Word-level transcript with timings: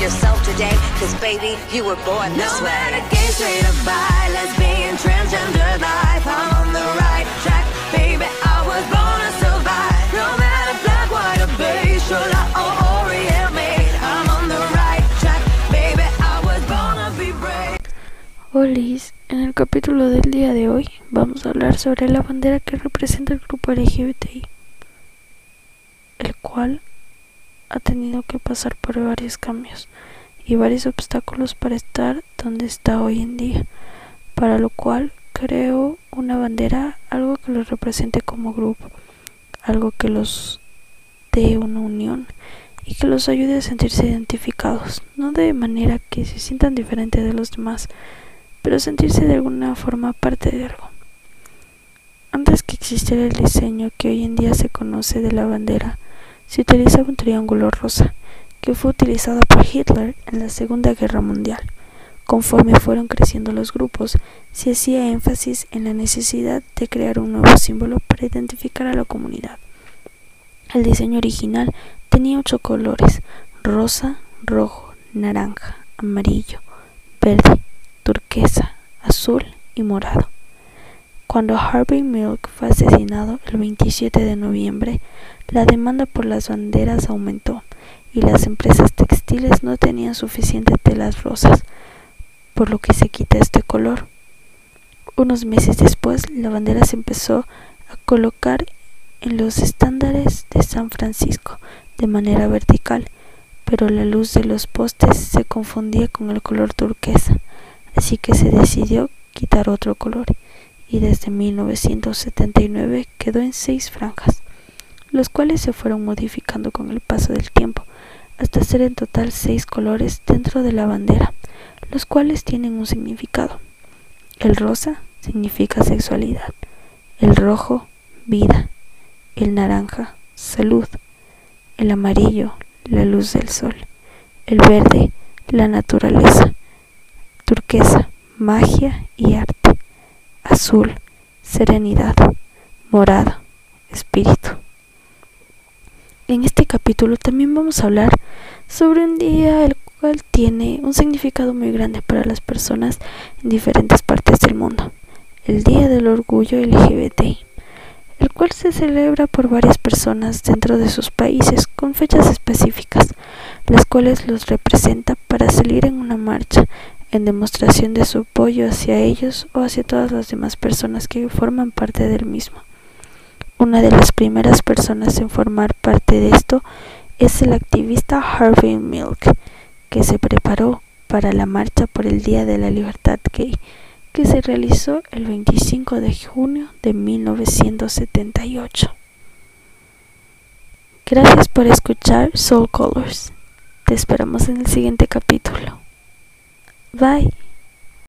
yourself 0.00 0.42
today, 0.44 0.74
cause 0.98 1.14
baby, 1.20 1.56
you 1.72 1.84
were 1.84 1.96
born 2.04 2.32
this 2.36 2.46
No 2.60 2.64
way. 2.64 2.70
matter 2.70 3.02
gay, 3.10 3.28
straight 3.32 3.64
or 3.64 3.76
bi, 3.84 4.28
lesbian, 4.36 4.96
transgender 4.96 5.80
life, 5.80 6.24
I'm 6.26 6.50
on 6.60 6.72
the 6.72 6.86
right 7.00 7.26
track, 7.42 7.64
baby. 7.92 8.26
I 8.44 8.58
was 8.66 8.84
born 8.92 9.18
to 9.24 9.30
survive. 9.40 10.06
No 10.12 10.28
matter 10.36 10.76
black, 10.84 11.08
white, 11.10 11.40
or 11.44 11.52
beige, 11.56 12.02
shola 12.08 12.42
or 12.60 12.72
Orient 13.04 13.54
made, 13.54 13.94
I'm 14.02 14.28
on 14.36 14.44
the 14.48 14.60
right 14.76 15.04
track, 15.20 15.42
baby. 15.70 16.06
I 16.20 16.34
was 16.44 16.60
born 16.68 16.96
to 17.00 17.08
be 17.18 17.32
brave. 17.32 17.78
Olis, 18.52 19.12
en 19.28 19.40
el 19.40 19.54
capítulo 19.54 20.08
del 20.10 20.30
día 20.30 20.52
de 20.52 20.68
hoy 20.68 20.88
vamos 21.10 21.46
a 21.46 21.50
hablar 21.50 21.78
sobre 21.78 22.08
la 22.08 22.20
bandera 22.22 22.60
que 22.60 22.76
representa 22.76 23.32
el 23.34 23.40
grupo 23.40 23.72
LGBTI, 23.72 24.46
el 26.18 26.36
cual 26.36 26.80
ha 27.68 27.80
tenido 27.80 28.22
que 28.22 28.38
pasar 28.38 28.76
por 28.76 29.02
varios 29.02 29.38
cambios 29.38 29.88
y 30.44 30.54
varios 30.54 30.86
obstáculos 30.86 31.54
para 31.54 31.74
estar 31.74 32.22
donde 32.42 32.66
está 32.66 33.02
hoy 33.02 33.20
en 33.20 33.36
día, 33.36 33.66
para 34.34 34.58
lo 34.58 34.70
cual 34.70 35.12
creo 35.32 35.98
una 36.12 36.38
bandera, 36.38 36.98
algo 37.10 37.36
que 37.36 37.52
los 37.52 37.68
represente 37.68 38.20
como 38.20 38.54
grupo, 38.54 38.90
algo 39.62 39.90
que 39.90 40.08
los 40.08 40.60
dé 41.32 41.58
una 41.58 41.80
unión 41.80 42.26
y 42.84 42.94
que 42.94 43.08
los 43.08 43.28
ayude 43.28 43.58
a 43.58 43.62
sentirse 43.62 44.06
identificados, 44.06 45.02
no 45.16 45.32
de 45.32 45.52
manera 45.52 45.98
que 45.98 46.24
se 46.24 46.38
sientan 46.38 46.74
diferentes 46.74 47.24
de 47.24 47.32
los 47.32 47.50
demás, 47.50 47.88
pero 48.62 48.78
sentirse 48.78 49.26
de 49.26 49.34
alguna 49.34 49.74
forma 49.74 50.12
parte 50.12 50.50
de 50.50 50.66
algo. 50.66 50.90
Antes 52.30 52.62
que 52.62 52.76
existiera 52.76 53.24
el 53.24 53.32
diseño 53.32 53.90
que 53.96 54.08
hoy 54.08 54.24
en 54.24 54.36
día 54.36 54.54
se 54.54 54.68
conoce 54.68 55.20
de 55.20 55.32
la 55.32 55.46
bandera, 55.46 55.98
se 56.46 56.62
utilizaba 56.62 57.08
un 57.08 57.16
triángulo 57.16 57.70
rosa, 57.70 58.14
que 58.60 58.74
fue 58.74 58.90
utilizado 58.90 59.40
por 59.48 59.64
Hitler 59.64 60.16
en 60.26 60.38
la 60.40 60.48
Segunda 60.48 60.94
Guerra 60.94 61.20
Mundial. 61.20 61.60
Conforme 62.24 62.80
fueron 62.80 63.06
creciendo 63.06 63.52
los 63.52 63.72
grupos, 63.72 64.18
se 64.52 64.72
hacía 64.72 65.08
énfasis 65.08 65.68
en 65.70 65.84
la 65.84 65.94
necesidad 65.94 66.62
de 66.74 66.88
crear 66.88 67.20
un 67.20 67.32
nuevo 67.32 67.56
símbolo 67.56 68.00
para 68.00 68.26
identificar 68.26 68.88
a 68.88 68.94
la 68.94 69.04
comunidad. 69.04 69.58
El 70.74 70.82
diseño 70.82 71.18
original 71.18 71.72
tenía 72.08 72.38
ocho 72.38 72.58
colores, 72.58 73.22
rosa, 73.62 74.18
rojo, 74.42 74.94
naranja, 75.14 75.76
amarillo, 75.96 76.60
verde, 77.20 77.60
turquesa, 78.02 78.74
azul 79.02 79.44
y 79.76 79.84
morado. 79.84 80.28
Cuando 81.36 81.58
Harvey 81.58 82.02
Milk 82.02 82.48
fue 82.48 82.68
asesinado 82.68 83.40
el 83.44 83.58
27 83.58 84.24
de 84.24 84.36
noviembre, 84.36 85.02
la 85.48 85.66
demanda 85.66 86.06
por 86.06 86.24
las 86.24 86.48
banderas 86.48 87.10
aumentó 87.10 87.62
y 88.14 88.22
las 88.22 88.46
empresas 88.46 88.94
textiles 88.94 89.62
no 89.62 89.76
tenían 89.76 90.14
suficientes 90.14 90.76
telas 90.82 91.24
rosas, 91.24 91.62
por 92.54 92.70
lo 92.70 92.78
que 92.78 92.94
se 92.94 93.10
quita 93.10 93.36
este 93.36 93.62
color. 93.62 94.06
Unos 95.14 95.44
meses 95.44 95.76
después, 95.76 96.30
la 96.30 96.48
bandera 96.48 96.86
se 96.86 96.96
empezó 96.96 97.46
a 97.90 97.98
colocar 98.06 98.64
en 99.20 99.36
los 99.36 99.58
estándares 99.58 100.46
de 100.50 100.62
San 100.62 100.88
Francisco 100.88 101.58
de 101.98 102.06
manera 102.06 102.48
vertical, 102.48 103.10
pero 103.66 103.90
la 103.90 104.06
luz 104.06 104.32
de 104.32 104.44
los 104.44 104.66
postes 104.66 105.18
se 105.18 105.44
confundía 105.44 106.08
con 106.08 106.30
el 106.30 106.40
color 106.40 106.72
turquesa, 106.72 107.36
así 107.94 108.16
que 108.16 108.34
se 108.34 108.48
decidió 108.48 109.10
quitar 109.34 109.68
otro 109.68 109.96
color 109.96 110.24
y 110.88 111.00
desde 111.00 111.30
1979 111.30 113.06
quedó 113.18 113.40
en 113.40 113.52
seis 113.52 113.90
franjas, 113.90 114.42
los 115.10 115.28
cuales 115.28 115.60
se 115.60 115.72
fueron 115.72 116.04
modificando 116.04 116.70
con 116.70 116.90
el 116.90 117.00
paso 117.00 117.32
del 117.32 117.50
tiempo 117.50 117.84
hasta 118.38 118.62
ser 118.62 118.82
en 118.82 118.94
total 118.94 119.32
seis 119.32 119.64
colores 119.64 120.20
dentro 120.26 120.62
de 120.62 120.72
la 120.72 120.86
bandera, 120.86 121.32
los 121.90 122.04
cuales 122.06 122.44
tienen 122.44 122.74
un 122.74 122.86
significado. 122.86 123.60
El 124.38 124.56
rosa 124.56 125.00
significa 125.20 125.82
sexualidad, 125.82 126.52
el 127.18 127.34
rojo 127.34 127.88
vida, 128.26 128.68
el 129.34 129.54
naranja 129.54 130.14
salud, 130.34 130.86
el 131.78 131.90
amarillo 131.90 132.54
la 132.84 133.04
luz 133.04 133.32
del 133.32 133.48
sol, 133.48 133.74
el 134.46 134.58
verde 134.58 135.10
la 135.48 135.68
naturaleza, 135.68 136.54
turquesa 137.44 138.10
magia 138.38 139.06
y 139.16 139.34
arte, 139.34 139.55
azul 140.56 140.94
serenidad, 141.42 142.14
morado 142.90 143.34
espíritu. 143.90 144.48
En 146.28 146.44
este 146.44 146.64
capítulo 146.64 147.18
también 147.18 147.54
vamos 147.54 147.80
a 147.80 147.84
hablar 147.84 148.10
sobre 148.66 149.04
un 149.04 149.18
día 149.18 149.66
el 149.66 149.76
cual 150.00 150.22
tiene 150.30 150.80
un 150.82 150.94
significado 150.94 151.52
muy 151.52 151.72
grande 151.72 152.00
para 152.00 152.24
las 152.24 152.40
personas 152.40 153.00
en 153.44 153.50
diferentes 153.50 154.00
partes 154.00 154.40
del 154.40 154.54
mundo, 154.54 154.92
el 155.44 155.62
Día 155.62 155.88
del 155.90 156.06
Orgullo 156.06 156.58
LGBTI, 156.58 157.38
el 158.18 158.32
cual 158.32 158.52
se 158.52 158.72
celebra 158.72 159.26
por 159.26 159.50
varias 159.50 159.76
personas 159.76 160.42
dentro 160.42 160.78
de 160.78 160.88
sus 160.88 161.10
países 161.10 161.66
con 161.66 161.92
fechas 161.92 162.30
específicas, 162.30 163.12
las 163.66 163.84
cuales 163.84 164.26
los 164.26 164.46
representa 164.46 165.16
para 165.28 165.50
salir 165.50 165.84
en 165.84 166.00
una 166.00 166.16
marcha 166.16 166.64
en 167.16 167.24
demostración 167.24 167.94
de 167.94 168.04
su 168.04 168.20
apoyo 168.20 168.68
hacia 168.68 168.98
ellos 168.98 169.48
o 169.52 169.60
hacia 169.60 169.82
todas 169.82 170.12
las 170.12 170.28
demás 170.28 170.56
personas 170.56 171.08
que 171.08 171.28
forman 171.28 171.72
parte 171.72 172.08
del 172.08 172.26
mismo. 172.26 172.58
Una 173.58 173.82
de 173.82 173.90
las 173.90 174.12
primeras 174.12 174.62
personas 174.62 175.18
en 175.18 175.30
formar 175.30 175.74
parte 175.74 176.20
de 176.20 176.30
esto 176.30 176.62
es 177.18 177.42
el 177.42 177.54
activista 177.54 178.20
Harvey 178.20 178.76
Milk, 178.76 179.34
que 179.88 180.04
se 180.04 180.18
preparó 180.18 180.82
para 181.06 181.32
la 181.32 181.46
marcha 181.46 181.86
por 181.86 182.06
el 182.06 182.22
Día 182.22 182.44
de 182.44 182.58
la 182.58 182.70
Libertad 182.70 183.18
Gay, 183.32 183.56
que 184.12 184.26
se 184.26 184.42
realizó 184.42 185.02
el 185.10 185.26
25 185.26 186.00
de 186.00 186.14
junio 186.14 186.68
de 186.82 186.92
1978. 186.92 188.94
Gracias 191.06 191.48
por 191.48 191.66
escuchar 191.66 192.30
Soul 192.34 192.68
Colors. 192.70 193.32
Te 193.86 193.94
esperamos 193.94 194.48
en 194.48 194.58
el 194.58 194.66
siguiente 194.66 195.06
capítulo. 195.06 195.85
Bye. 196.98 197.28